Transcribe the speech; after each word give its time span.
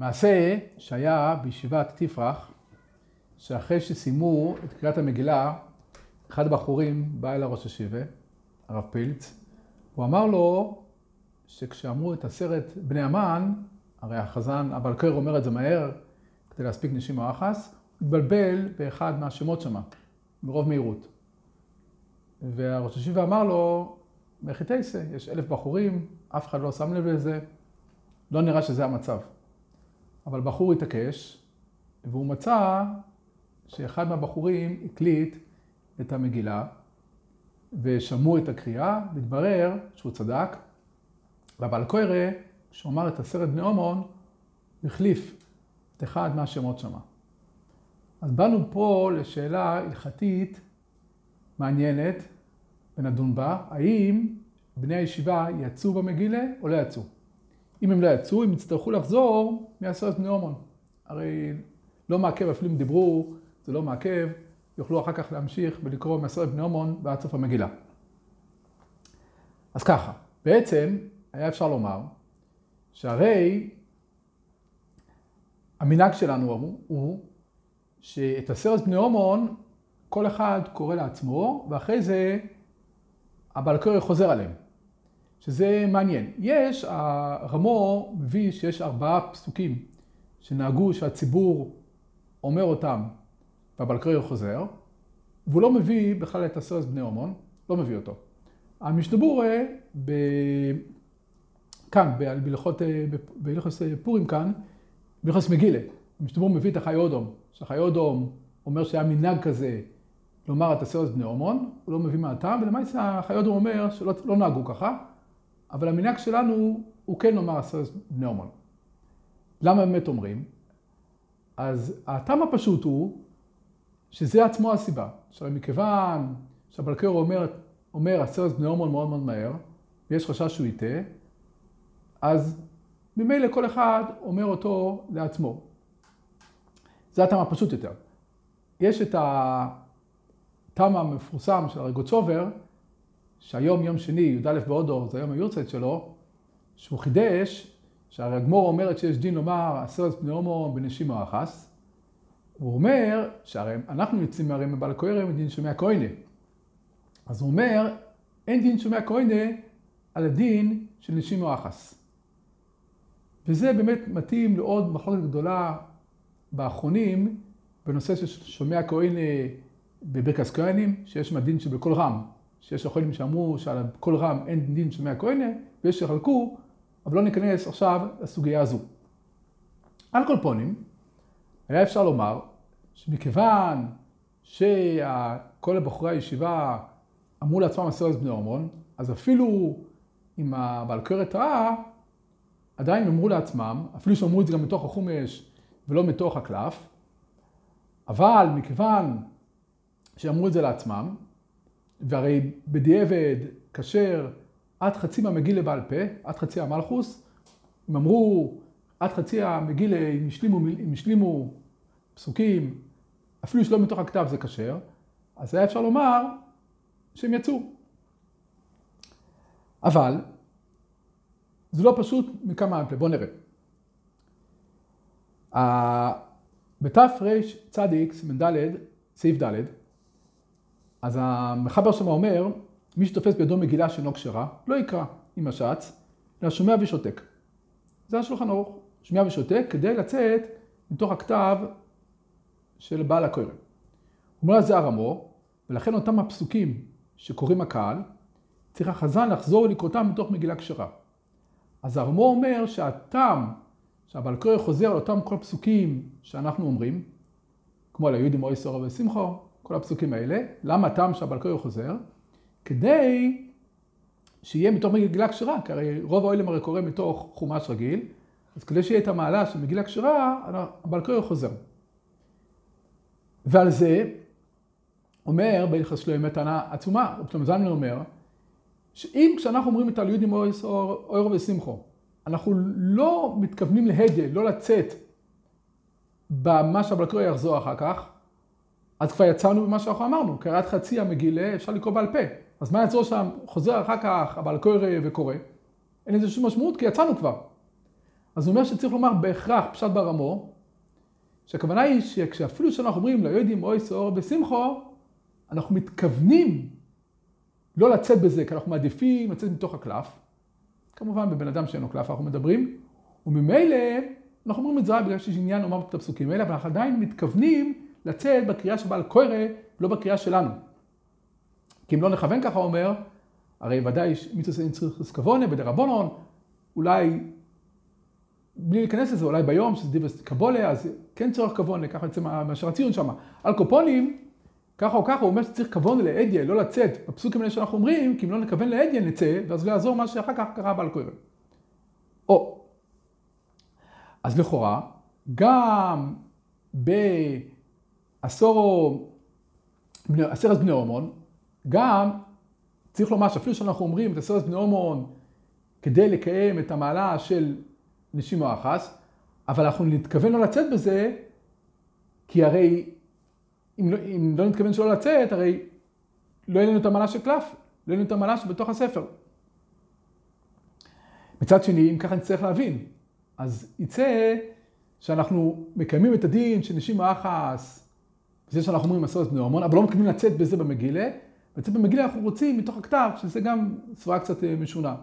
מעשה 0.00 0.58
שהיה 0.78 1.36
בישיבת 1.42 1.92
תפרח, 1.96 2.52
שאחרי 3.38 3.80
שסיימו 3.80 4.54
את 4.64 4.72
קריאת 4.72 4.98
המגילה, 4.98 5.54
אחד 6.30 6.46
הבחורים 6.46 7.08
בא 7.20 7.32
אל 7.32 7.42
הראש 7.42 7.66
השיבה, 7.66 7.98
הרב 8.68 8.84
פילץ, 8.90 9.40
הוא 9.94 10.04
אמר 10.04 10.26
לו 10.26 10.78
שכשאמרו 11.46 12.14
את 12.14 12.24
הסרט 12.24 12.64
בני 12.76 13.02
המן, 13.02 13.52
הרי 14.00 14.16
החזן, 14.16 14.70
אבל 14.76 14.94
קר 14.94 15.12
אומר 15.12 15.38
את 15.38 15.44
זה 15.44 15.50
מהר, 15.50 15.90
כדי 16.50 16.64
להספיק 16.64 16.90
נשים 16.94 17.20
אחס, 17.20 17.74
התבלבל 17.96 18.68
באחד 18.78 19.20
מהשמות 19.20 19.60
שמה, 19.60 19.80
מרוב 20.42 20.68
מהירות. 20.68 21.08
והראש 22.42 22.96
השיבה 22.96 23.22
אמר 23.22 23.44
לו, 23.44 23.96
מחיתייסה, 24.42 25.02
יש 25.14 25.28
אלף 25.28 25.48
בחורים, 25.48 26.06
אף 26.28 26.48
אחד 26.48 26.60
לא 26.60 26.72
שם 26.72 26.94
לב 26.94 27.06
לזה, 27.06 27.40
לא 28.30 28.42
נראה 28.42 28.62
שזה 28.62 28.84
המצב. 28.84 29.18
אבל 30.26 30.40
בחור 30.40 30.72
התעקש, 30.72 31.42
והוא 32.04 32.26
מצא 32.26 32.84
שאחד 33.68 34.08
מהבחורים 34.08 34.80
הקליט 34.84 35.36
את 36.00 36.12
המגילה, 36.12 36.66
ושמעו 37.82 38.38
את 38.38 38.48
הקריאה, 38.48 39.00
והתברר 39.14 39.72
שהוא 39.94 40.12
צדק, 40.12 40.56
והבעל 41.60 41.84
קוירה, 41.84 42.30
אמר 42.86 43.08
את 43.08 43.20
הסרט 43.20 43.48
בני 43.48 43.60
עומון, 43.60 44.02
החליף 44.84 45.44
את 45.96 46.02
אחד 46.02 46.36
מהשמות 46.36 46.78
שמה. 46.78 46.98
אז 48.20 48.32
באנו 48.32 48.70
פה 48.70 49.10
לשאלה 49.18 49.78
הלכתית 49.78 50.60
מעניינת, 51.58 52.16
ונדון 52.98 53.34
בה, 53.34 53.62
האם 53.70 54.34
בני 54.76 54.94
הישיבה 54.94 55.46
יצאו 55.60 55.92
במגילה 55.92 56.42
או 56.60 56.68
לא 56.68 56.76
יצאו. 56.76 57.02
אם 57.82 57.90
הם 57.90 58.00
לא 58.00 58.06
יצאו, 58.06 58.42
הם 58.42 58.52
יצטרכו 58.52 58.90
לחזור 58.90 59.70
מעשרת 59.80 60.18
בני 60.18 60.28
עומון. 60.28 60.54
הרי 61.06 61.52
לא 62.08 62.18
מעכב, 62.18 62.48
אפילו 62.48 62.70
אם 62.70 62.76
דיברו, 62.76 63.34
זה 63.64 63.72
לא 63.72 63.82
מעכב, 63.82 64.28
יוכלו 64.78 65.00
אחר 65.00 65.12
כך 65.12 65.32
להמשיך 65.32 65.80
ולקרוא 65.84 66.20
מעשרת 66.20 66.48
בני 66.48 66.62
עומון 66.62 67.00
ועד 67.02 67.20
סוף 67.20 67.34
המגילה. 67.34 67.68
אז 69.74 69.82
ככה, 69.82 70.12
בעצם 70.44 70.98
היה 71.32 71.48
אפשר 71.48 71.68
לומר 71.68 72.00
שהרי 72.92 73.70
המנהג 75.80 76.12
שלנו 76.12 76.52
הוא, 76.52 76.80
הוא 76.88 77.24
שאת 78.00 78.50
עשרת 78.50 78.84
בני 78.84 78.96
עומון 78.96 79.54
כל 80.08 80.26
אחד 80.26 80.60
קורא 80.72 80.94
לעצמו, 80.94 81.66
ואחרי 81.70 82.02
זה 82.02 82.38
הבעל 83.54 83.78
קורא 83.78 84.00
חוזר 84.00 84.30
עליהם. 84.30 84.52
שזה 85.40 85.84
מעניין. 85.88 86.30
יש, 86.38 86.84
הרמו 86.88 88.14
מביא 88.18 88.52
שיש 88.52 88.82
ארבעה 88.82 89.20
פסוקים 89.32 89.78
שנהגו 90.40 90.94
שהציבור 90.94 91.76
אומר 92.44 92.62
אותם 92.62 93.02
והבלקריר 93.78 94.22
חוזר, 94.22 94.64
והוא 95.46 95.62
לא 95.62 95.72
מביא 95.72 96.20
בכלל 96.20 96.46
את 96.46 96.56
עשרת 96.56 96.84
בני 96.84 97.00
עומון, 97.00 97.34
לא 97.70 97.76
מביא 97.76 97.96
אותו. 97.96 98.14
המשתבורה, 98.80 99.58
ב... 100.04 100.12
כאן, 101.92 102.12
בהלכות, 102.18 102.82
בהלכות 103.36 103.72
פורים 104.02 104.26
כאן, 104.26 104.52
בהלכות 105.24 105.50
מגילה, 105.50 105.78
המשתבור 106.20 106.50
מביא 106.50 106.70
את 106.70 106.76
החי 106.76 106.94
אודום, 106.94 107.30
שהחי 107.52 107.78
אודום 107.78 108.32
אומר 108.66 108.84
שהיה 108.84 109.04
מנהג 109.04 109.40
כזה 109.40 109.80
לומר 110.48 110.72
את 110.72 110.82
עשרת 110.82 111.14
בני 111.14 111.24
עומון, 111.24 111.70
הוא 111.84 111.92
לא 111.92 111.98
מביא 111.98 112.18
מהטעם, 112.18 112.62
ולמעשה 112.62 113.18
החי 113.18 113.36
אודום 113.36 113.54
אומר 113.54 113.90
שלא 113.90 114.14
לא 114.24 114.36
נהגו 114.36 114.64
ככה, 114.64 114.98
אבל 115.72 115.88
המנהג 115.88 116.18
שלנו 116.18 116.82
הוא 117.04 117.18
כן 117.18 117.34
לומר 117.34 117.58
עשרת 117.58 117.88
בני 118.10 118.26
עומון. 118.26 118.48
למה 119.60 119.86
באמת 119.86 120.08
אומרים? 120.08 120.44
אז 121.56 122.00
הטעם 122.06 122.42
הפשוט 122.42 122.84
הוא 122.84 123.18
שזה 124.10 124.44
עצמו 124.44 124.72
הסיבה. 124.72 125.08
עכשיו, 125.28 125.50
מכיוון 125.50 126.34
שהבלקר 126.70 127.08
אומר, 127.08 127.46
אומר 127.94 128.22
עשרת 128.22 128.56
בני 128.56 128.66
עומון 128.66 128.92
מאוד 128.92 129.08
מאוד 129.08 129.22
מהר, 129.22 129.52
ויש 130.10 130.26
חשש 130.26 130.56
שהוא 130.56 130.66
יטעה, 130.66 131.00
אז 132.22 132.60
ממילא 133.16 133.48
כל 133.52 133.66
אחד 133.66 134.04
אומר 134.22 134.44
אותו 134.44 135.04
לעצמו. 135.10 135.60
זה 137.12 137.24
הטעם 137.24 137.40
הפשוט 137.40 137.72
יותר. 137.72 137.92
יש 138.80 139.02
את 139.02 139.14
הטעם 139.18 140.96
המפורסם 140.96 141.64
של 141.68 141.80
הרגוצ'ובר, 141.80 142.48
שהיום 143.40 143.82
יום 143.82 143.98
שני, 143.98 144.20
י"א 144.20 144.58
באודור, 144.66 145.08
זה 145.10 145.18
היום 145.18 145.32
היורצייט 145.32 145.68
שלו, 145.68 146.14
שהוא 146.76 146.98
חידש, 146.98 147.76
שהרי 148.10 148.36
הגמור 148.36 148.68
אומרת 148.68 148.98
שיש 148.98 149.18
דין 149.18 149.34
לומר 149.34 149.80
עשרת 149.84 150.22
בני 150.22 150.30
הומו 150.30 150.72
בנשים 150.74 151.10
אחס. 151.10 151.70
הוא 152.58 152.74
אומר 152.74 153.28
שהרי 153.44 153.74
אנחנו 153.88 154.22
יוצאים 154.22 154.48
מהרי 154.48 154.66
מבעל 154.66 154.94
כהרם 154.98 155.28
מדין 155.28 155.50
שומע 155.50 155.74
כהנה. 155.74 156.06
אז 157.26 157.40
הוא 157.40 157.50
אומר, 157.50 157.94
אין 158.46 158.62
דין 158.62 158.78
שומע 158.78 159.02
כהנה 159.02 159.42
על 160.14 160.24
הדין 160.24 160.86
של 161.00 161.12
נשים 161.12 161.44
אחס. 161.44 161.94
וזה 163.48 163.72
באמת 163.72 163.98
מתאים 164.08 164.56
לעוד 164.56 164.92
מחלוקת 164.92 165.22
גדולה 165.22 165.76
באחרונים, 166.52 167.40
בנושא 167.86 168.16
של 168.16 168.26
שומע 168.26 168.82
כהנה 168.82 169.20
בברכס 170.02 170.50
כהנים, 170.50 171.02
שיש 171.06 171.32
מדין 171.32 171.60
שבקול 171.60 171.92
רם 171.92 172.22
שיש 172.60 172.84
יכולים 172.84 173.12
שאמרו 173.12 173.58
שעל 173.58 173.82
כל 174.00 174.16
רם 174.16 174.38
אין 174.46 174.74
דין 174.74 174.90
שומע 174.90 175.14
כהנה, 175.14 175.46
ויש 175.84 175.98
שחלקו, 175.98 176.56
אבל 177.06 177.16
לא 177.16 177.22
ניכנס 177.22 177.66
עכשיו 177.66 178.08
לסוגיה 178.20 178.60
הזו. 178.60 178.78
על 180.12 180.26
כל 180.26 180.36
פונים, 180.42 180.74
היה 181.68 181.82
אפשר 181.82 182.04
לומר 182.04 182.40
שמכיוון 182.94 183.86
שכל 184.42 185.76
הבחורי 185.76 186.10
הישיבה 186.10 186.78
אמרו 187.42 187.60
לעצמם 187.60 187.86
עשרת 187.86 188.20
בני 188.20 188.28
עומרון, 188.28 188.68
אז 188.98 189.10
אפילו 189.10 189.76
אם 190.38 190.54
הבעל 190.54 191.00
כרת 191.04 191.30
טעה, 191.30 191.74
עדיין 192.76 193.08
אמרו 193.08 193.28
לעצמם, 193.28 193.86
אפילו 193.96 194.16
שאמרו 194.16 194.40
את 194.40 194.46
זה 194.46 194.52
גם 194.52 194.62
מתוך 194.62 194.84
החומש 194.84 195.50
ולא 195.88 196.04
מתוך 196.04 196.36
הקלף, 196.36 196.88
אבל 198.08 198.48
מכיוון 198.54 199.18
שאמרו 200.16 200.46
את 200.46 200.52
זה 200.52 200.62
לעצמם, 200.62 201.14
והרי 202.00 202.50
בדיעבד, 202.68 203.36
כאשר 203.74 204.30
עד 204.80 204.96
חצי 204.96 205.22
מהמגיל 205.22 205.58
לבעל 205.58 205.80
פה, 205.88 205.96
עד 206.24 206.36
חצי 206.36 206.60
המלכוס, 206.60 207.22
הם 207.88 207.96
אמרו 207.96 208.60
עד 209.00 209.10
חצי 209.12 209.42
המגיל, 209.42 209.94
אם 209.94 210.26
השלימו, 210.28 210.58
אם 210.58 210.92
השלימו 210.92 211.54
פסוקים, 212.14 212.80
אפילו 213.44 213.64
שלא 213.64 213.78
מתוך 213.78 213.98
הכתב 213.98 214.26
זה 214.28 214.38
כשר, 214.38 214.78
אז 215.36 215.54
היה 215.54 215.64
אפשר 215.64 215.80
לומר 215.80 216.22
שהם 217.14 217.34
יצאו. 217.34 217.62
אבל 219.82 220.20
זה 221.72 221.82
לא 221.82 221.94
פשוט 221.98 222.26
מכמה 222.44 222.80
אנפלה, 222.80 222.98
בואו 222.98 223.10
נראה. 223.10 223.26
בתרצ"ד, 226.80 227.94
ד', 228.42 228.74
סעיף 229.16 229.42
ד', 229.42 229.62
אז 231.02 231.18
המחבר 231.20 231.92
שם 231.92 232.06
אומר, 232.06 232.48
מי 232.96 233.06
שתופס 233.06 233.34
בידו 233.34 233.56
מגילה 233.56 233.88
שאינו 233.88 234.12
כשרה, 234.12 234.46
לא 234.66 234.74
יקרא 234.74 235.04
עם 235.36 235.46
השץ, 235.46 235.92
אלא 236.42 236.50
שומע 236.50 236.74
ושותק. 236.80 237.20
זה 238.08 238.18
השולחן 238.18 238.50
ערוך, 238.50 238.78
שומע 239.02 239.22
ושותק 239.26 239.66
כדי 239.70 239.94
לצאת 239.94 240.42
מתוך 240.90 241.12
הכתב 241.12 241.58
של 242.78 243.02
בעל 243.02 243.24
הכהן. 243.24 243.44
הוא 243.44 243.52
אומר 244.42 244.54
על 244.54 244.62
זה 244.62 244.76
הרמו, 244.76 245.28
ולכן 245.70 245.94
אותם 245.94 246.18
הפסוקים 246.18 246.84
שקוראים 247.16 247.60
הקהל, 247.60 247.96
צריך 248.72 248.88
החזן 248.88 249.28
לחזור 249.28 249.62
ולקרותם 249.62 250.08
מתוך 250.12 250.30
מגילה 250.30 250.56
כשרה. 250.56 250.88
אז 251.82 251.96
הרמו 251.96 252.24
אומר 252.24 252.66
שהטעם 252.66 253.52
שהבעל 254.06 254.36
כהן 254.40 254.58
חוזר 254.58 254.86
על 254.86 254.96
אותם 254.96 255.20
כל 255.24 255.36
פסוקים 255.40 256.08
שאנחנו 256.22 256.66
אומרים, 256.66 257.02
כמו 257.94 258.08
על 258.08 258.14
היהודים 258.14 258.42
אוי 258.42 258.56
סורו 258.56 258.82
ושמחו, 258.82 259.34
כל 259.62 259.74
הפסוקים 259.74 260.12
האלה. 260.12 260.38
למה 260.64 260.86
הטעם 260.86 261.14
שהבלקורי 261.14 261.58
חוזר? 261.58 261.96
כדי 262.64 263.42
שיהיה 264.42 264.70
מתוך 264.70 264.94
מגילה 264.94 265.28
כשרה, 265.28 265.60
כי 265.64 265.72
הרי 265.72 266.02
רוב 266.02 266.24
האוילם 266.24 266.48
הרי 266.48 266.60
קורה 266.60 266.80
מתוך 266.80 267.30
חומש 267.34 267.70
רגיל, 267.70 268.00
אז 268.56 268.64
כדי 268.64 268.82
שיהיה 268.82 269.00
את 269.00 269.08
המעלה 269.08 269.46
של 269.46 269.58
מגילה 269.58 269.82
כשרה, 269.82 270.40
הבלקורי 270.84 271.22
חוזר. 271.22 271.50
ועל 273.46 273.70
זה 273.70 274.10
אומר 275.26 275.66
בהלכס 275.70 275.98
שלו 275.98 276.30
טענה 276.30 276.62
עצומה, 276.70 277.16
רב 277.18 277.30
שלמה 277.30 277.44
זלמן 277.44 277.66
אומר, 277.66 277.98
שאם 278.94 279.34
כשאנחנו 279.36 279.70
אומרים 279.70 279.88
את 279.88 279.98
על 279.98 280.08
יהודים 280.08 280.32
אוירו 280.32 281.30
ושמחו, 281.30 281.78
אנחנו 282.26 282.52
לא 282.76 283.36
מתכוונים 283.40 283.86
להדה, 283.86 284.26
לא 284.32 284.44
לצאת 284.44 284.94
במה 286.30 286.84
שהבלקורי 286.84 287.26
יחזור 287.26 287.58
אחר 287.58 287.76
כך, 287.76 288.08
אז 289.00 289.12
כבר 289.12 289.24
יצאנו 289.24 289.66
ממה 289.66 289.78
שאנחנו 289.78 290.06
אמרנו, 290.06 290.38
קריאת 290.38 290.66
חצי 290.66 291.00
המגילה 291.00 291.54
אפשר 291.54 291.72
לקרוא 291.72 291.94
בעל 291.94 292.06
פה. 292.06 292.18
אז 292.60 292.72
מה 292.72 292.80
יעזור 292.80 293.04
שם, 293.04 293.28
חוזר 293.46 293.80
אחר 293.80 293.96
כך 294.02 294.38
הבעל 294.38 294.58
קורא 294.58 294.78
וקורא? 295.02 295.34
אין 296.06 296.14
לזה 296.14 296.30
שום 296.30 296.46
משמעות, 296.46 296.76
כי 296.76 296.84
יצאנו 296.84 297.16
כבר. 297.16 297.40
אז 298.36 298.46
הוא 298.46 298.52
אומר 298.52 298.64
שצריך 298.64 298.92
לומר 298.92 299.12
בהכרח 299.12 299.64
פשט 299.72 299.90
ברמו, 299.90 300.52
שהכוונה 301.46 301.80
היא 301.80 302.00
שכשאפילו 302.00 302.72
שאנחנו 302.72 302.96
אומרים 302.96 303.24
לא 303.24 303.28
יודעים 303.28 303.62
אוי 303.62 303.80
סעור 303.80 304.10
בשמחו, 304.10 304.80
אנחנו 305.52 305.74
מתכוונים 305.74 306.68
לא 307.76 307.90
לצאת 307.90 308.20
בזה, 308.20 308.44
כי 308.44 308.54
אנחנו 308.54 308.70
מעדיפים 308.70 309.32
לצאת 309.32 309.50
מתוך 309.50 309.74
הקלף. 309.74 310.08
כמובן, 310.96 311.30
בבן 311.30 311.48
אדם 311.48 311.66
שאין 311.66 311.82
לו 311.82 311.88
קלף 311.88 312.10
אנחנו 312.10 312.24
מדברים, 312.24 312.76
וממילא 313.26 313.76
אנחנו 314.46 314.62
אומרים 314.62 314.78
את 314.78 314.86
זה 314.86 314.96
רק 314.96 315.04
בגלל 315.04 315.18
שיש 315.18 315.36
עניין 315.36 315.62
לומר 315.62 315.80
את 315.88 315.94
הפסוקים 315.94 316.30
האלה, 316.30 316.44
אבל 316.44 316.52
אנחנו 316.52 316.68
עדיין 316.68 317.00
מתכוונים 317.00 317.89
לצאת 318.04 318.46
בקריאה 318.46 318.78
של 318.78 318.88
בעל 318.88 319.02
קוירה, 319.02 319.46
לא 319.80 319.88
בקריאה 319.88 320.16
שלנו. 320.16 320.50
כי 321.88 321.96
אם 321.96 322.02
לא 322.02 322.08
נכוון 322.08 322.42
ככה, 322.42 322.58
אומר, 322.58 322.92
הרי 323.60 323.80
ודאי 323.86 324.14
מיתוס 324.34 324.60
אין 324.60 324.70
צריך 324.70 325.00
לסקבונה 325.00 325.46
בדרבנון, 325.46 326.08
אולי, 326.76 327.20
בלי 328.56 328.78
להיכנס 328.78 329.12
לזה, 329.12 329.24
אולי 329.24 329.42
ביום 329.42 329.76
שזה 329.76 329.90
דיבס 329.90 330.22
קבולה, 330.22 330.70
אז 330.70 330.88
כן 331.14 331.32
צורך 331.32 331.56
כבונה, 331.56 331.88
ככה 331.88 332.06
יוצא 332.06 332.20
מאשר 332.20 332.68
הציון 332.68 332.92
שם. 332.92 333.08
על 333.44 333.54
קופונים, 333.54 334.18
ככה 334.78 334.96
או 334.96 335.04
ככה, 335.04 335.20
הוא 335.20 335.30
אומר 335.30 335.42
שצריך 335.42 335.74
כבון 335.74 335.98
לאדיה, 336.04 336.44
לא 336.44 336.56
לצאת. 336.56 336.90
בפסוקים 337.08 337.40
האלה 337.40 337.50
שאנחנו 337.50 337.78
אומרים, 337.78 338.16
כי 338.18 338.26
אם 338.26 338.30
לא 338.30 338.38
נכוון 338.38 338.68
לאדיה 338.68 339.00
נצא, 339.00 339.40
ואז 339.48 339.66
לא 339.66 339.72
יעזור 339.72 339.96
מה 339.96 340.06
שאחר 340.06 340.32
כך 340.36 340.46
קרה 340.56 340.74
בעל 340.74 340.88
קוירה. 340.88 341.10
או, 342.28 342.64
אז 344.24 344.38
לכאורה, 344.40 344.80
גם 345.34 346.14
עשרת 348.22 348.98
בני 350.60 350.70
הומון, 350.70 351.12
גם 351.68 352.10
צריך 352.92 353.10
לומר 353.10 353.28
שאפילו 353.28 353.54
שאנחנו 353.54 353.84
אומרים 353.84 354.12
את 354.12 354.16
עשרת 354.16 354.46
בני 354.46 354.54
הומון 354.54 355.06
כדי 355.82 356.08
לקיים 356.08 356.58
את 356.58 356.70
המעלה 356.70 357.18
של 357.18 357.56
נשים 358.14 358.42
או 358.42 358.52
אחס, 358.52 358.98
אבל 359.48 359.64
אנחנו 359.64 359.84
נתכוון 359.84 360.32
לא 360.32 360.40
לצאת 360.40 360.72
בזה, 360.72 361.16
כי 362.28 362.44
הרי 362.44 362.90
אם 363.80 363.92
לא, 363.92 363.96
אם 364.16 364.34
לא 364.38 364.48
נתכוון 364.48 364.72
שלא 364.72 364.92
לצאת, 364.92 365.32
הרי 365.32 365.62
לא 366.48 366.60
יהיה 366.60 366.70
לנו 366.70 366.80
את 366.80 366.86
המעלה 366.86 367.08
של 367.08 367.20
קלף, 367.20 367.54
לא 367.86 367.92
יהיה 367.92 367.98
לנו 367.98 368.06
את 368.06 368.12
המעלה 368.12 368.36
שבתוך 368.36 368.68
הספר. 368.68 369.04
מצד 371.42 371.64
שני, 371.64 371.90
אם 371.90 371.98
ככה 371.98 372.16
נצטרך 372.16 372.42
להבין, 372.42 372.84
אז 373.38 373.74
יצא 373.78 374.34
שאנחנו 375.00 375.66
מקיימים 375.76 376.14
את 376.14 376.24
הדין 376.24 376.62
של 376.62 376.74
נשים 376.74 377.00
האחס, 377.00 377.89
זה 378.50 378.62
שאנחנו 378.62 378.84
אומרים 378.84 379.02
מסורת 379.02 379.28
בני 379.28 379.40
הורמון, 379.40 379.62
אבל 379.62 379.76
לא 379.76 379.82
מתכוונים 379.82 380.06
לצאת 380.06 380.38
בזה 380.38 380.56
במגילה, 380.56 381.08
לצאת 381.56 381.74
במגילה 381.74 382.04
אנחנו 382.04 382.20
רוצים 382.20 382.58
מתוך 382.58 382.78
הכתב, 382.78 383.10
שזה 383.16 383.40
גם 383.40 383.74
סברה 383.94 384.18
קצת 384.18 384.44
אה, 384.44 384.56
משונה. 384.56 384.94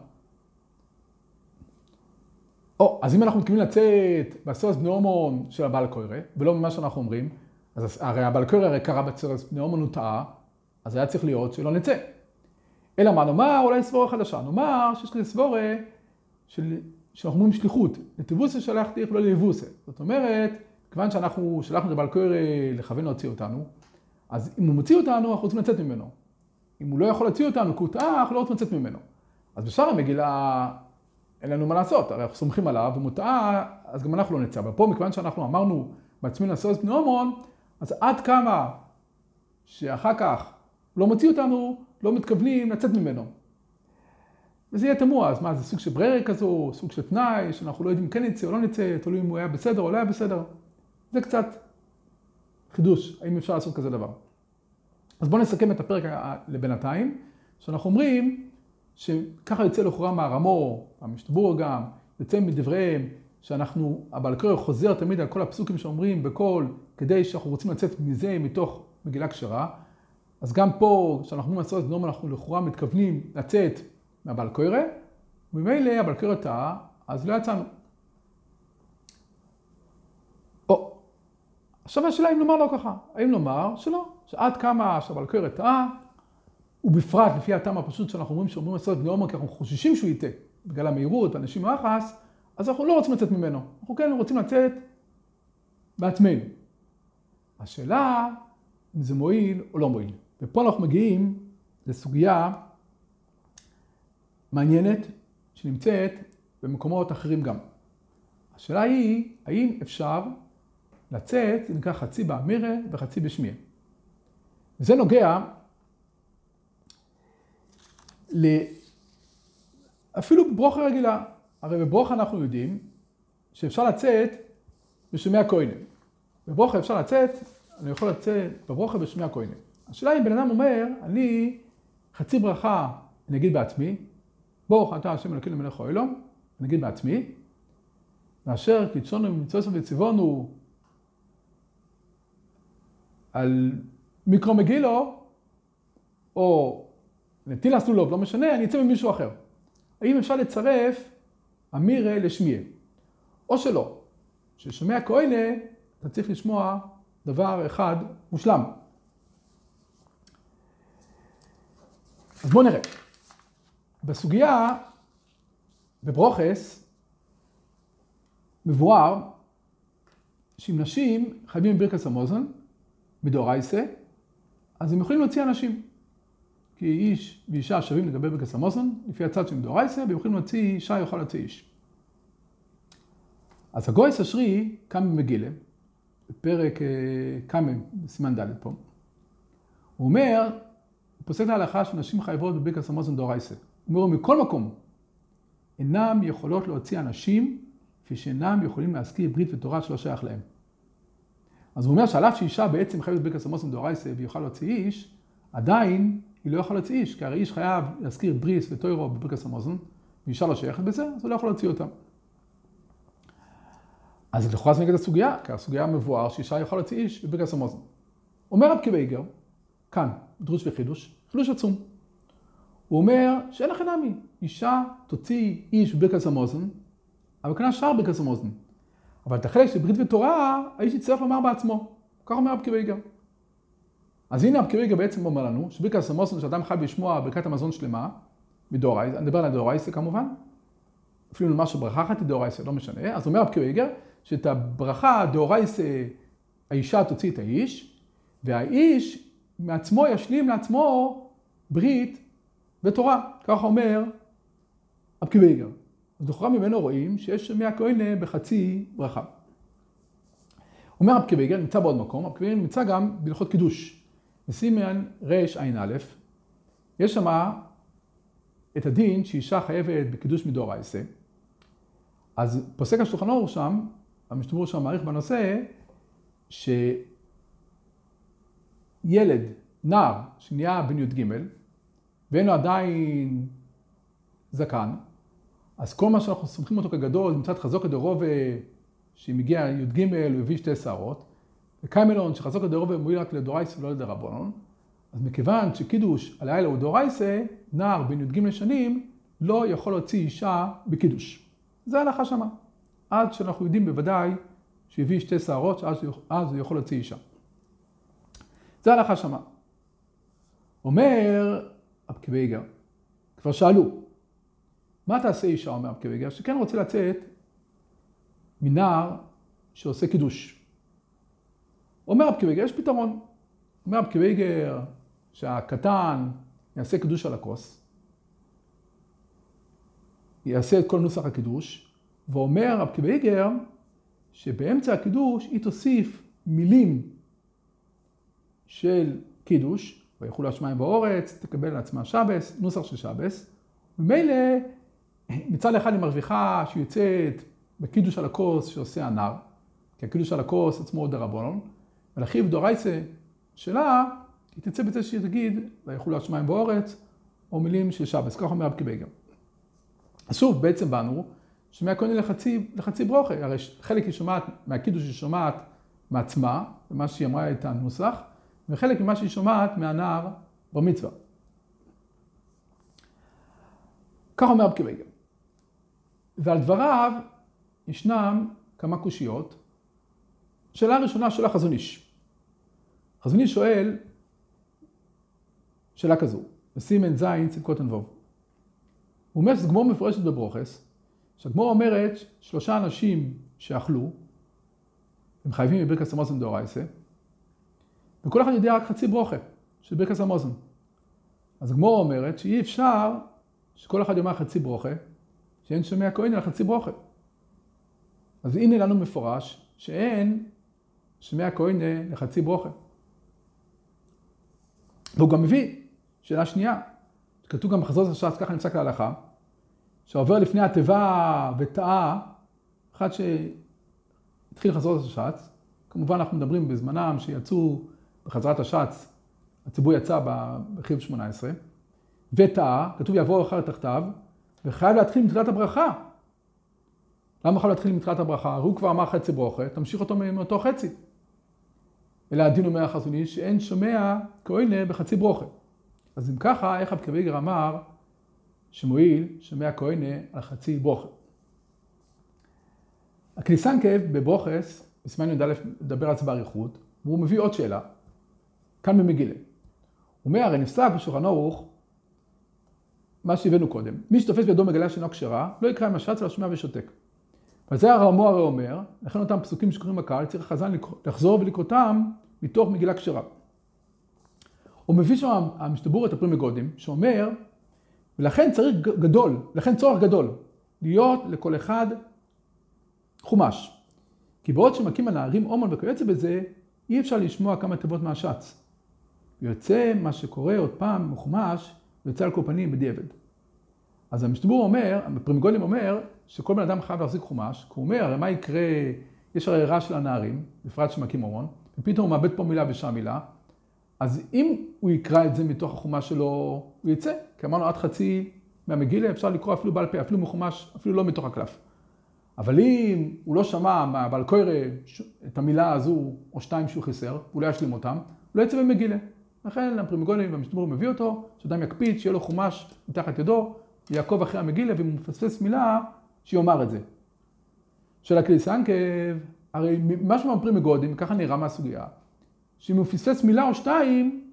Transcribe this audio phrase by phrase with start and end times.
[2.79, 7.01] או, אז אם אנחנו מתכוונים לצאת בסורת בני הורמון של הבעל קוירה, ולא ממה שאנחנו
[7.01, 7.29] אומרים,
[7.75, 10.23] אז הרי הבעל קוירה הרי קרא בסורת בני הורמון הוא טעה,
[10.85, 11.97] אז היה צריך להיות שלא נצא.
[12.99, 13.61] אלא מה נאמר?
[13.63, 14.41] אולי סבורה חדשה.
[14.41, 15.75] נאמר שיש כזה סבורה
[16.47, 16.77] של
[17.13, 19.65] שאנחנו אומרים שליחות, לטיבוסה שלחתי ולא ליבוסה.
[19.87, 20.51] זאת אומרת,
[20.91, 22.31] כיוון שאנחנו שלחנו את הבעל קויר
[22.73, 23.63] לכוון להוציא אותנו,
[24.29, 26.09] אז אם הוא מוציא אותנו, אנחנו רוצים לצאת ממנו.
[26.81, 28.99] אם הוא לא יכול להוציא אותנו כי הוא טעה, אנחנו לא רוצים לצאת ממנו.
[29.55, 30.69] אז בשאר המגילה
[31.41, 34.43] אין לנו מה לעשות, הרי אנחנו סומכים עליו, אם הוא טעה, אז גם אנחנו לא
[34.43, 34.59] נצא.
[34.59, 35.91] אבל פה, מכיוון שאנחנו אמרנו
[36.23, 37.33] בעצמנו לעשות בני הומון,
[37.79, 38.69] אז עד כמה
[39.65, 40.53] שאחר כך
[40.97, 43.25] לא מוציא אותנו, לא מתכוונים לצאת ממנו.
[44.73, 47.89] וזה יהיה תמוה, אז מה, זה סוג של בררה כזו, סוג של תנאי, שאנחנו לא
[47.89, 50.05] יודעים אם כן נצא או לא נצא, תלוי אם הוא היה בסדר או לא היה
[50.05, 50.43] בסדר.
[51.11, 51.45] זה קצת
[52.71, 54.09] חידוש, האם אפשר לעשות כזה דבר.
[55.19, 56.03] אז בואו נסכם את הפרק
[56.47, 57.17] לבינתיים,
[57.59, 58.49] שאנחנו אומרים
[58.95, 61.83] שככה יוצא לכאורה מהרמו, המשתבור גם,
[62.19, 63.09] יוצא מדבריהם,
[63.41, 68.39] שאנחנו, הבעל קורא חוזר תמיד על כל הפסוקים שאומרים בקול, כדי שאנחנו רוצים לצאת מזה,
[68.39, 69.69] מתוך מגילה כשרה.
[70.41, 73.79] אז גם פה, כשאנחנו אומרים לעשות את נורמה, אנחנו לכאורה מתכוונים לצאת
[74.25, 74.81] מהבעל קוירה,
[75.53, 76.77] וממילא הבעל קוירה טעה,
[77.07, 77.63] אז לא יצאנו.
[80.69, 80.97] או,
[81.87, 84.99] עכשיו השאלה אם לומר לא ככה, האם לומר שלא, שעד כמה
[85.29, 85.87] קוירה טעה,
[86.83, 90.29] ובפרט לפי הטעם הפשוט שאנחנו אומרים שאומרים לעשות בני עומר כי אנחנו חוששים שהוא יטעה,
[90.65, 92.17] בגלל המהירות, אנשים מהחס,
[92.57, 94.71] אז אנחנו לא רוצים לצאת ממנו, אנחנו כן רוצים לצאת
[95.99, 96.41] בעצמנו.
[97.59, 98.29] השאלה
[98.97, 100.11] אם זה מועיל או לא מועיל.
[100.41, 101.39] ופה אנחנו מגיעים
[101.87, 102.53] לסוגיה
[104.51, 105.07] מעניינת
[105.53, 106.11] שנמצאת
[106.63, 107.57] במקומות אחרים גם.
[108.55, 110.23] השאלה היא, האם אפשר
[111.11, 113.53] לצאת, זה נקרא חצי באמירה וחצי בשמיע.
[114.79, 115.39] וזה נוגע
[118.29, 118.47] ל...
[120.19, 121.23] אפילו בברוכה רגילה.
[121.61, 122.79] הרי בברוכה אנחנו יודעים
[123.53, 124.29] שאפשר לצאת
[125.13, 125.83] בשמי הכהנים.
[126.47, 127.29] בברוכה אפשר לצאת,
[127.79, 129.57] אני יכול לצאת בברוכה בשמי הכהנים.
[129.87, 131.57] השאלה אם בן אדם אומר, אני
[132.15, 132.91] חצי ברכה,
[133.29, 133.95] אני אגיד בעצמי,
[134.69, 136.13] ברוך אתה השם אלוקינו מלך העולם,
[136.59, 137.25] נגיד בעצמי,
[138.45, 140.49] מאשר קידשונו ממצוות וציוונו
[143.37, 143.71] על
[144.27, 145.23] מיקרו מגילו,
[146.35, 146.85] או
[147.47, 149.29] נטילה סלולוב, לא משנה, אני אצא ממישהו אחר.
[150.01, 151.09] האם אפשר לצרף
[151.75, 152.61] אמירה לשמיעה?
[153.49, 154.01] או שלא,
[154.57, 155.45] ששומע כהנה,
[155.99, 156.79] אתה צריך לשמוע
[157.25, 157.95] דבר אחד
[158.31, 158.63] מושלם.
[162.43, 162.79] אז בואו נראה.
[164.03, 164.77] בסוגיה,
[166.03, 166.89] בברוכס,
[168.65, 169.21] מבואר
[170.57, 172.43] שאם נשים חייבים בברכס המוזן,
[173.23, 173.85] מדאורייסה,
[174.79, 175.81] אז הם יכולים להוציא אנשים.
[176.77, 181.17] כי איש ואישה שווים לגבי המוזן, לפי הצד של מדאורייסה, והם יכולים להוציא, אישה יוכל
[181.17, 181.69] להוציא איש.
[183.73, 185.47] אז הגויס אשרי קם במגילה,
[186.29, 186.87] בפרק אה,
[187.47, 188.73] קאמה, בסימן ד' פה.
[189.97, 190.49] הוא אומר,
[191.17, 193.55] הוא פוסק להלכה שנשים חייבות בברכס המוזן דאורייסה.
[193.85, 194.75] הוא אומר, מכל מקום,
[195.79, 197.61] אינם יכולות להוציא אנשים
[198.05, 200.39] כפי שאינם יכולים להזכיר ברית ותורה שלא שייך להם.
[201.77, 205.13] אז הוא אומר שעל אף שאישה בעצם חייבת ברכס המוסם דאורייסה ויוכל להוציא איש,
[205.53, 209.75] עדיין היא לא יכולה להוציא איש, כי הרי איש חייב להזכיר בריס וטוירו בברכס המוסם,
[210.27, 211.87] ואישה לא שייכת בזה, אז הוא לא יכול להוציא אותם.
[214.31, 217.77] אז לכאורה זה נגד הסוגיה, כי הסוגיה מבואר שאישה יכולה להוציא איש בברכס המוזן.
[218.51, 219.21] אומר רב קיבייגר,
[219.91, 220.09] כאן,
[220.41, 221.75] דרוש וחידוש, חידוש עצום.
[222.87, 226.67] הוא אומר שאין לכם נמי, אישה תוציא איש בברכס המוזן,
[227.43, 228.47] אבל כנראה שאר ברכס המוזן.
[229.27, 231.91] אבל את החלק של ברית ותורה, האיש יצטרך לומר בעצמו.
[232.25, 232.95] כך אומר רב קיבייגר.
[234.29, 238.09] אז הנה רב קיבייגר בעצם אומר לנו, שברכס המוזן, שאדם חייב לשמוע ברכת המזון שלמה,
[238.71, 240.27] מדאורייסה, אני מדבר על הדאורייסה כמובן,
[241.33, 243.87] אפילו לומר שברכה אחת היא לא משנה, אז אומר רב קיבייגר,
[244.23, 246.07] שאת הברכה דאורייסה,
[246.69, 247.97] האישה תוציא את האיש,
[248.43, 249.29] והאיש
[249.59, 251.29] מעצמו ישלים לעצמו
[251.69, 252.19] ברית
[252.83, 253.21] ותורה.
[253.43, 254.03] כך אומר
[255.23, 255.67] רב עקיבא אייגר.
[256.19, 259.23] אז לכאורה ממנו רואים ששומע כעונה בחצי ברכה.
[260.99, 264.03] אומר רב עקיבא אייגר, נמצא בעוד מקום, רב עקיבא אייגר נמצא גם בהלכות קידוש.
[264.47, 265.97] בסימן רע"א,
[266.99, 267.27] יש שם
[268.77, 271.01] את הדין שאישה חייבת בקידוש מדאורייסה.
[272.37, 273.81] אז פוסק השולחן אור שם,
[274.29, 275.59] המשתמור שם מעריך בנושא,
[276.49, 277.01] שילד,
[279.83, 281.25] נער, שנהיה בן י"ג,
[282.31, 283.47] ואין לו עדיין
[284.51, 284.95] זקן,
[285.77, 288.25] אז כל מה שאנחנו סומכים אותו כגדול, זה מצד חזוק הדרובה,
[289.15, 291.25] שאם הגיע י"ג הוא הביא שתי שערות,
[291.83, 294.51] וקיימלון שחזוק הדרובה מועיל רק לדורייסה ולא לדרבנון,
[295.13, 297.43] אז מכיוון שקידוש הלילה הוא דורייסה,
[297.73, 299.09] נער בן י"ג שנים
[299.41, 301.45] לא יכול להוציא אישה בקידוש.
[301.85, 302.45] זה ההלכה שמה.
[303.09, 304.31] עד שאנחנו יודעים בוודאי
[304.89, 307.15] שהביא שתי שערות, שאז הוא יכול להוציא אישה.
[308.83, 309.39] זה ההלכה שמה.
[310.85, 311.61] אומר
[312.09, 312.61] אבקבייגר,
[313.41, 313.91] כבר שאלו,
[315.07, 317.17] מה תעשה אישה, אומר אבקבייגר, שכן רוצה לצאת
[318.61, 319.17] מנער
[319.73, 320.61] שעושה קידוש.
[322.07, 323.19] אומר אבקבייגר, יש פתרון.
[323.85, 324.79] אומר אבקבייגר
[325.33, 326.29] שהקטן
[326.75, 327.81] יעשה קידוש על הכוס,
[330.45, 331.93] יעשה את כל נוסח הקידוש,
[332.29, 333.49] ואומר רב קיבייגר
[334.31, 337.09] שבאמצע הקידוש היא תוסיף מילים
[338.65, 343.49] של קידוש, ויחולו השמיים באורץ, תקבל לעצמה שבס, נוסח של שבס,
[343.99, 344.33] ומילא
[345.29, 347.43] מצד אחד היא מרוויחה שהיא יוצאת
[347.79, 349.35] בקידוש על הכוס שעושה הנער,
[349.97, 351.59] כי הקידוש על הכוס עצמו הוא דרבנון,
[352.17, 353.01] ולחיב דאורייסא
[353.55, 354.05] שלה,
[354.55, 356.95] היא תצא בזה שהיא תגיד, ויכולו השמיים והארץ,
[357.51, 359.05] או מילים של שבס, כך אומר רבי עקיבא איגר.
[360.27, 361.25] אז שוב, בעצם באנו
[361.71, 365.55] שומע כעונה לחצי, לחצי ברוכה, הרי חלק היא שומעת, מהקידוש היא שומעת
[366.11, 368.15] מעצמה, ומה שהיא אמרה את הנוסח,
[368.69, 370.27] וחלק ממה שהיא שומעת מהנער
[370.73, 371.11] במצווה.
[374.37, 375.03] כך אומר רבי עקיבא איגר.
[376.37, 377.11] ועל דבריו
[377.87, 379.55] ישנם כמה קושיות.
[380.73, 382.13] שאלה ראשונה שואל החזון איש.
[383.23, 383.97] חזון איש שואל
[385.95, 386.41] שאלה כזו,
[386.75, 388.13] בסימן זין צדקות ענבוב.
[389.33, 390.87] הוא אומר שזו גמור מפורשת בברוכס,
[391.37, 394.11] שהגמור אומרת שלושה אנשים שאכלו,
[395.45, 396.83] הם חייבים בברכס המוזן דאורייסה,
[398.25, 399.35] וכל אחד יודע רק חצי ברוכה
[399.81, 400.49] של ברכס המוזן.
[401.59, 403.11] אז הגמור אומרת שאי אפשר
[403.75, 404.89] שכל אחד יאמר חצי ברוכה,
[405.67, 406.91] שאין שומע כהן אלא חצי ברוכה.
[408.43, 410.49] אז הנה לנו מפורש שאין
[411.19, 411.81] שומע כהן
[412.11, 412.69] לחצי ברוכה.
[415.17, 415.75] והוא גם מביא
[416.21, 416.81] שאלה שנייה,
[417.49, 419.13] כתוב גם בחזות הש"ס, ככה נמצא כהלכה,
[420.05, 422.19] שעובר לפני התיבה וטעה,
[422.95, 425.49] אחד שהתחיל חזרות הש"ץ,
[425.89, 427.81] כמובן אנחנו מדברים בזמנם שיצאו
[428.25, 429.07] בחזרת הש"ץ,
[429.65, 430.19] הציבור יצא
[430.75, 431.51] בחיוב 18,
[432.33, 434.03] וטעה, כתוב יעבור אחר תחתיו,
[434.67, 435.93] וחייב להתחיל מתחילת הברכה.
[437.45, 438.55] למה חייב להתחיל מתחילת הברכה?
[438.55, 440.89] הוא כבר אמר חצי ברוכה, תמשיך אותו מאותו חצי.
[442.31, 445.45] אלא הדין אומר החזוני שאין שומע כהנה בחצי ברוכה.
[446.15, 447.77] אז אם ככה, איך אבקוויגר אמר,
[448.71, 451.07] שמועיל שמי הכהנה על חצי ברוכה.
[453.37, 457.79] הכניסנקב בברוכס, בסימן י"א מדבר על זה באריכות, והוא מביא עוד שאלה,
[458.83, 459.33] כאן במגילה.
[459.33, 459.41] הוא
[460.25, 461.65] אומר, הרי נפסק בשולחן ערוך,
[463.27, 466.47] מה שהבאנו קודם, מי שתופס בידו מגלה שאינו כשרה, לא יקרא עם השץ אלא שומע
[466.51, 466.91] ושותק.
[467.71, 470.73] ועל זה הרמו הרי אומר, לכן אותם פסוקים שקוראים בקהל, צריך החזן
[471.05, 472.03] לחזור ולקרותם
[472.41, 473.21] מתוך מגילה כשרה.
[474.85, 477.29] הוא מביא שם המשתבור את הפרי מגודים, שאומר
[478.19, 480.31] ולכן צריך גדול, לכן צורך גדול,
[480.81, 481.87] להיות לכל אחד
[483.21, 483.77] חומש.
[484.43, 486.41] כי בעוד שמכים הנערים אומן וכיוצא בזה,
[486.89, 488.63] אי אפשר לשמוע כמה תיבות מהשץ.
[489.41, 491.73] ויוצא מה שקורה עוד פעם מחומש,
[492.07, 493.03] ויוצא על כל פנים בדיעבד.
[494.11, 498.17] אז המשתבור אומר, הפרימגולים אומר, שכל בן אדם חייב להחזיק חומש, כי הוא אומר, הרי
[498.17, 498.61] מה יקרה,
[499.35, 501.45] יש הרי רע של הנערים, בפרט שמכים אומן,
[501.79, 503.19] ופתאום הוא מאבד פה מילה ושם מילה,
[503.99, 507.13] אז אם הוא יקרא את זה מתוך החומש שלו, הוא יצא.
[507.39, 508.29] כי אמרנו עד חצי
[508.67, 511.59] מהמגילה אפשר לקרוא אפילו בעל פה, אפילו מחומש, אפילו לא מתוך הקלף.
[512.37, 514.61] אבל אם הוא לא שמע מהבעל קוירה
[515.27, 517.97] את המילה הזו או שתיים שהוא חיסר, הוא לא ישלים אותם,
[518.35, 518.97] לא יצא במגילה.
[519.47, 523.55] לכן הפרי מגדים והמשנה ברורה מביא אותו, שאדם יקפיד, שיהיה לו חומש מתחת ידו,
[523.89, 525.79] יעקוב אחרי המגילה, ואם הוא מפספס מילה,
[526.23, 526.79] שיאמר את זה.
[528.01, 528.73] שואל הקהילס יעקב,
[529.53, 531.85] הרי משהו מהפרי מגדים, ככה נראה מהסוגיה,
[532.59, 534.23] שאם הוא פספס מילה או שתיים,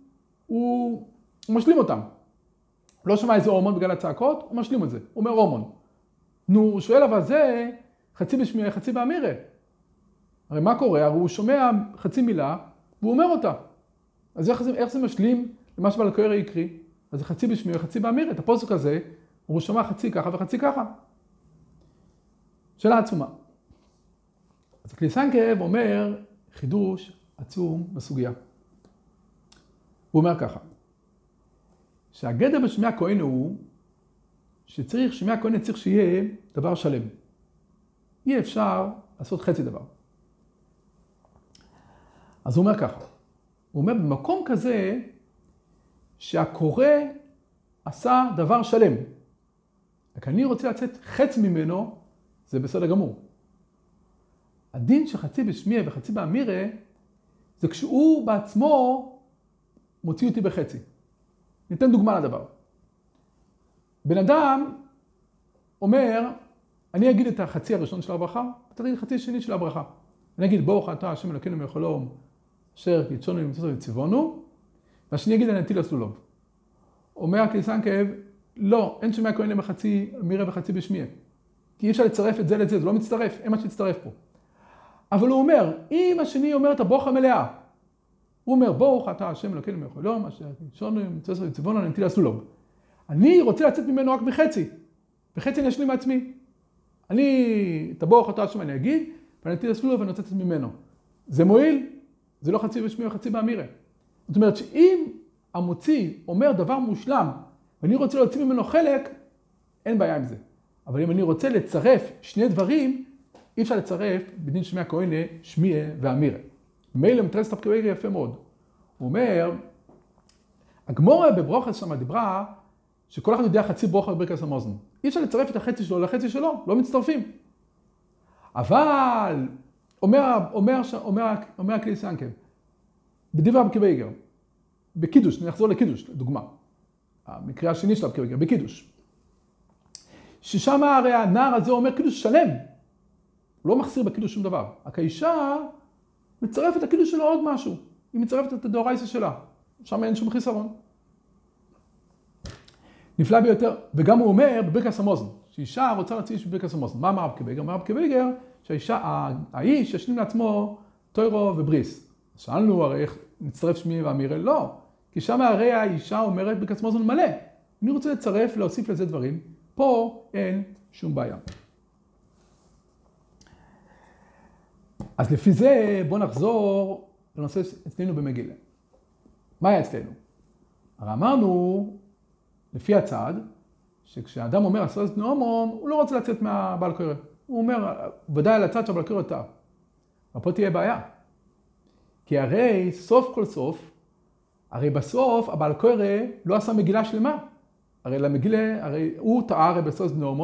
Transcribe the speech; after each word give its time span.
הוא, 0.47 1.09
הוא 1.47 1.57
משלים 1.57 1.79
אותם. 1.79 2.01
לא 3.07 3.17
שמע 3.17 3.35
איזה 3.35 3.51
הורמון 3.51 3.75
בגלל 3.75 3.91
הצעקות, 3.91 4.47
הוא 4.49 4.57
משלים 4.57 4.85
את 4.85 4.91
זה, 4.91 4.99
הוא 4.99 5.25
אומר 5.25 5.31
הורמון. 5.31 5.71
נו, 6.49 6.61
הוא 6.61 6.81
שואל 6.81 7.03
אבל 7.03 7.23
זה 7.23 7.71
חצי 8.17 8.37
בשמיעה, 8.37 8.71
חצי 8.71 8.93
באמירה. 8.93 9.33
הרי 10.51 10.61
מה 10.61 10.79
קורה? 10.79 11.05
הרי 11.05 11.15
הוא 11.15 11.29
שומע 11.29 11.71
חצי 11.97 12.23
מילה, 12.23 12.57
והוא 13.03 13.13
אומר 13.13 13.27
אותה. 13.27 13.53
אז 14.35 14.51
איך 14.51 14.63
זה, 14.63 14.71
איך 14.71 14.89
זה 14.89 14.99
משלים 14.99 15.55
למה 15.79 15.91
שבעל 15.91 16.09
הקוירה 16.09 16.35
יקריא? 16.35 16.69
אז 17.13 17.19
זה 17.19 17.25
חצי 17.25 17.47
בשמיעה, 17.47 17.79
חצי 17.79 18.01
באמירה. 18.01 18.31
את 18.31 18.39
הפוסק 18.39 18.73
הזה, 18.73 18.99
הוא 19.47 19.61
שומע 19.61 19.85
חצי 19.85 20.11
ככה 20.11 20.31
וחצי 20.33 20.59
ככה. 20.59 20.85
שאלה 22.79 22.99
עצומה. 22.99 23.27
אז 24.85 24.93
קליסנקב 24.93 25.61
אומר 25.61 26.23
חידוש 26.55 27.13
עצום 27.37 27.89
בסוגיה. 27.93 28.33
הוא 30.11 30.21
אומר 30.21 30.39
ככה, 30.39 30.61
שהגדר 32.13 32.59
בשמי 32.65 32.87
הכהן 32.87 33.21
הוא 33.21 33.57
שצריך, 34.67 35.13
שמי 35.13 35.33
הכהן 35.33 35.59
צריך 35.59 35.79
שיהיה 35.79 36.25
דבר 36.55 36.75
שלם. 36.75 37.03
אי 38.27 38.39
אפשר 38.39 38.89
לעשות 39.19 39.41
חצי 39.41 39.63
דבר. 39.63 39.83
אז 42.45 42.57
הוא 42.57 42.67
אומר 42.67 42.79
ככה, 42.79 43.01
הוא 43.75 43.81
אומר 43.83 43.95
במקום 43.95 44.43
כזה 44.47 45.01
שהקורא 46.19 46.87
עשה 47.85 48.31
דבר 48.37 48.63
שלם. 48.63 48.93
רק 50.17 50.29
אני 50.29 50.45
רוצה 50.45 50.71
לצאת 50.71 50.97
חצי 51.03 51.41
ממנו, 51.49 51.99
זה 52.49 52.61
בסדר 52.61 52.87
גמור. 52.87 53.23
הדין 54.73 55.07
של 55.07 55.19
חצי 55.19 55.45
בשמיע 55.45 55.83
וחצי 55.87 56.13
באמירה, 56.13 56.65
זה 57.59 57.69
כשהוא 57.69 58.27
בעצמו 58.27 59.19
מוציא 60.05 60.29
אותי 60.29 60.41
בחצי. 60.41 60.79
ניתן 61.71 61.93
דוגמה 61.93 62.21
לדבר. 62.21 62.45
בן 64.05 64.19
אדם 64.19 64.77
אומר, 65.83 66.31
אני 66.95 67.11
אגיד 67.11 67.27
את 67.27 67.41
החצי 67.41 67.75
הראשון 67.75 68.03
של 68.03 68.13
הברכה, 68.13 68.45
אתה 68.75 68.83
תגיד 68.83 68.99
חצי 68.99 69.19
שני 69.19 69.41
של 69.41 69.53
הברכה. 69.53 69.83
אני 70.39 70.47
אגיד, 70.47 70.67
ברוך 70.67 70.89
אתה 70.89 71.11
השם 71.11 71.31
אלוקינו 71.31 71.57
מיכולום, 71.57 72.24
אשר 72.77 73.05
קידשונו 73.09 73.41
ומצוותו 73.41 73.77
וציוונו, 73.77 74.43
והשני 75.13 75.35
יגיד, 75.35 75.49
אני 75.49 75.61
אטיל 75.61 75.79
הסלולוב. 75.79 76.19
אומר 77.17 77.43
הקליסנקב, 77.43 78.07
לא, 78.57 78.99
אין 79.03 79.13
שומע 79.13 79.33
כהן 79.33 79.57
בחצי 79.57 80.11
מירה 80.23 80.49
וחצי 80.49 80.73
בשמיע. 80.73 81.05
כי 81.79 81.87
אי 81.87 81.91
אפשר 81.91 82.05
לצרף 82.05 82.41
את 82.41 82.49
זה 82.49 82.57
לזה, 82.57 82.79
זה 82.79 82.87
לא 82.87 82.93
מצטרף, 82.93 83.41
אין 83.41 83.51
מה 83.51 83.59
שיצטרף 83.59 83.99
פה. 84.05 84.11
אבל 85.13 85.29
הוא 85.29 85.39
אומר, 85.39 85.77
אם 85.91 86.17
השני 86.21 86.55
אומר 86.55 86.73
את 86.73 86.81
הברוך 86.81 87.07
המלאה, 87.07 87.47
הוא 88.45 88.55
אומר, 88.55 88.73
ברוך 88.73 89.09
אתה 89.09 89.31
השם 89.31 89.53
אלוקינו 89.53 89.79
מיכולום, 89.79 90.27
אשר 90.27 90.45
קידשונו 90.59 91.01
ומצוותו 91.01 91.43
וציוונו, 91.43 91.89
אטיל 91.89 92.05
הסלולוב. 92.05 92.45
אני 93.11 93.41
רוצה 93.41 93.67
לצאת 93.69 93.87
ממנו 93.87 94.13
רק 94.13 94.23
בחצי, 94.23 94.69
בחצי 95.37 95.61
אני 95.61 95.69
אשלים 95.69 95.89
מעצמי. 95.89 96.33
אני, 97.11 97.93
את 97.97 98.03
הברוך 98.03 98.31
אתה 98.31 98.43
השם 98.43 98.61
אני 98.61 98.75
אגיד, 98.75 99.03
ואני 99.45 99.57
אטיל 99.57 99.71
הסלולוב 99.71 100.01
ואני 100.01 100.11
רוצה 100.11 100.23
לצאת 100.23 100.35
ממנו. 100.35 100.69
זה 101.27 101.45
מועיל? 101.45 101.94
זה 102.45 102.53
לא 102.53 102.59
חצי 102.59 102.83
בשמי 102.83 103.07
וחצי 103.07 103.31
באמירה. 103.31 103.65
זאת 104.29 104.37
אומרת 104.37 104.57
שאם 104.57 105.07
המוציא 105.55 106.13
אומר 106.29 106.53
דבר 106.53 106.79
מושלם, 106.79 107.31
ואני 107.83 107.97
רוצה 107.97 108.19
להוציא 108.19 108.45
ממנו 108.45 108.65
חלק, 108.65 109.09
אין 109.87 109.99
בעיה 109.99 110.17
עם 110.17 110.25
זה. 110.25 110.37
אבל 110.87 111.03
אם 111.03 111.11
אני 111.11 111.23
רוצה 111.23 111.49
לצרף 111.49 112.13
שני 112.23 112.49
דברים, 112.49 113.05
אי 113.57 113.63
אפשר 113.63 113.77
לצרף 113.77 114.23
בדין 114.39 114.65
שמי 114.65 114.81
הכהנה, 114.81 115.17
שמיה 115.43 115.85
ואמירה. 116.01 116.39
מילא 116.95 117.23
מטרס 117.23 117.53
הפקוויגה 117.53 117.91
יפה 117.91 118.09
מאוד. 118.09 118.37
הוא 118.99 119.09
אומר, 119.09 119.53
הגמורה 120.89 121.33
בברוכס 121.33 121.77
שם 121.77 121.95
דיברה 121.95 122.45
שכל 123.09 123.35
אחד 123.35 123.43
יודע 123.43 123.63
חצי 123.63 123.87
ברוכה 123.87 124.15
בברכס 124.15 124.43
המאזן. 124.43 124.71
אי 125.05 125.09
אפשר 125.09 125.21
לצרף 125.21 125.51
את 125.51 125.57
החצי 125.57 125.85
שלו 125.85 126.01
לחצי 126.01 126.29
שלו, 126.29 126.65
לא 126.67 126.77
מצטרפים. 126.77 127.23
אבל, 128.57 129.47
אומר, 130.03 130.39
אומר, 130.53 130.81
אומר, 130.95 131.35
אומר 131.59 131.75
הקהילס 131.75 132.03
יעקב, 132.03 132.27
בדברי 133.35 133.61
רבי 133.61 133.72
עקיבא 133.72 133.90
איגר, 133.90 134.09
בקידוש, 134.97 135.43
נחזור 135.43 135.69
לקידוש, 135.69 136.11
לדוגמה. 136.11 136.41
המקרה 137.27 137.71
השני 137.71 137.97
של 137.97 138.07
רבי 138.07 138.14
עקיבא 138.14 138.25
איגר, 138.25 138.37
בקידוש. 138.37 138.89
ששם 140.41 140.83
הרי 140.83 141.13
הנער 141.13 141.55
הזה 141.55 141.71
אומר 141.71 141.97
קידוש 141.97 142.23
שלם. 142.23 142.49
הוא 143.63 143.71
לא 143.71 143.77
מחסיר 143.77 144.03
בקידוש 144.03 144.35
שום 144.35 144.43
דבר. 144.43 144.73
רק 144.87 144.99
האישה 144.99 145.57
מצרפת 146.43 146.83
לקידוש 146.83 147.11
שלו 147.11 147.25
עוד 147.25 147.41
משהו. 147.45 147.77
היא 148.13 148.21
מצרפת 148.21 148.53
את 148.53 148.65
הדאורייסא 148.65 149.07
שלה. 149.07 149.35
שם 149.85 150.05
אין 150.05 150.15
שום 150.15 150.31
חיסרון. 150.31 150.75
נפלא 153.19 153.41
ביותר, 153.41 153.77
וגם 153.95 154.19
הוא 154.19 154.29
אומר 154.29 154.61
בברכס 154.67 155.01
המזון, 155.01 155.27
שאישה 155.51 155.95
רוצה 155.97 156.15
להוציא 156.15 156.35
איש 156.35 156.47
בברכס 156.47 156.75
המזון. 156.75 156.99
מה 156.99 157.09
אמר 157.09 157.23
רב 157.23 157.37
אמר 157.61 157.75
רב 157.75 157.87
קוויגר, 157.87 158.27
שהאישה, 158.65 159.31
האיש 159.53 159.95
ישלים 159.95 160.19
לעצמו 160.19 160.79
טוירו 161.13 161.55
ובריס. 161.57 162.11
שאלנו 162.37 162.85
הרי 162.85 163.03
איך 163.03 163.19
נצטרף 163.41 163.77
שמי 163.77 164.03
ואמירה? 164.03 164.37
לא. 164.37 164.71
כי 165.13 165.21
שם 165.21 165.41
הרי 165.41 165.73
האישה 165.73 166.21
אומרת 166.21 166.61
ברכס 166.61 166.81
המוזן 166.81 167.03
מלא. 167.03 167.25
אני 167.83 167.91
רוצה 167.91 168.13
לצרף, 168.13 168.57
להוסיף 168.57 168.89
לזה 168.89 169.07
דברים. 169.07 169.41
פה 169.75 170.23
אין 170.35 170.63
שום 170.93 171.15
בעיה. 171.15 171.37
אז 175.19 175.33
לפי 175.33 175.53
זה 175.53 176.03
בואו 176.09 176.21
נחזור 176.21 177.09
לנושא 177.37 177.61
אצלנו 177.87 178.15
במגילה. 178.15 178.55
מה 179.61 179.69
היה 179.69 179.81
אצלנו? 179.81 180.11
הרי 180.99 181.13
אמרנו 181.13 181.97
לפי 182.75 182.95
הצעד, 182.95 183.37
שכשאדם 184.05 184.65
אומר 184.65 184.83
עשרת 184.83 185.19
נאומון, 185.19 185.69
הוא 185.69 185.89
לא 185.89 185.95
רוצה 186.01 186.19
לצאת 186.19 186.43
מהבעל 186.43 186.93
קורא. 186.93 187.15
הוא 187.47 187.59
אומר, 187.59 188.09
ודאי 188.35 188.55
על 188.55 188.63
הצד 188.65 188.87
שהבעל 188.87 189.05
קורא 189.05 189.23
טעה. 189.23 189.43
אבל 190.35 190.45
פה 190.45 190.53
תהיה 190.53 190.71
בעיה. 190.71 191.01
כי 192.27 192.39
הרי 192.39 192.93
סוף 192.93 193.35
כל 193.35 193.45
סוף, 193.45 193.91
הרי 194.71 194.91
בסוף 194.91 195.49
הבעל 195.49 195.73
קורא 195.73 196.05
לא 196.45 196.55
עשה 196.55 196.73
מגילה 196.73 197.05
שלמה. 197.05 197.37
הרי 198.05 198.19
למגילה, 198.19 198.87
הרי 198.87 199.15
הוא 199.19 199.49
טעה 199.49 199.69
הרי 199.69 199.83
בסוף 199.83 200.13
נאומון, 200.17 200.43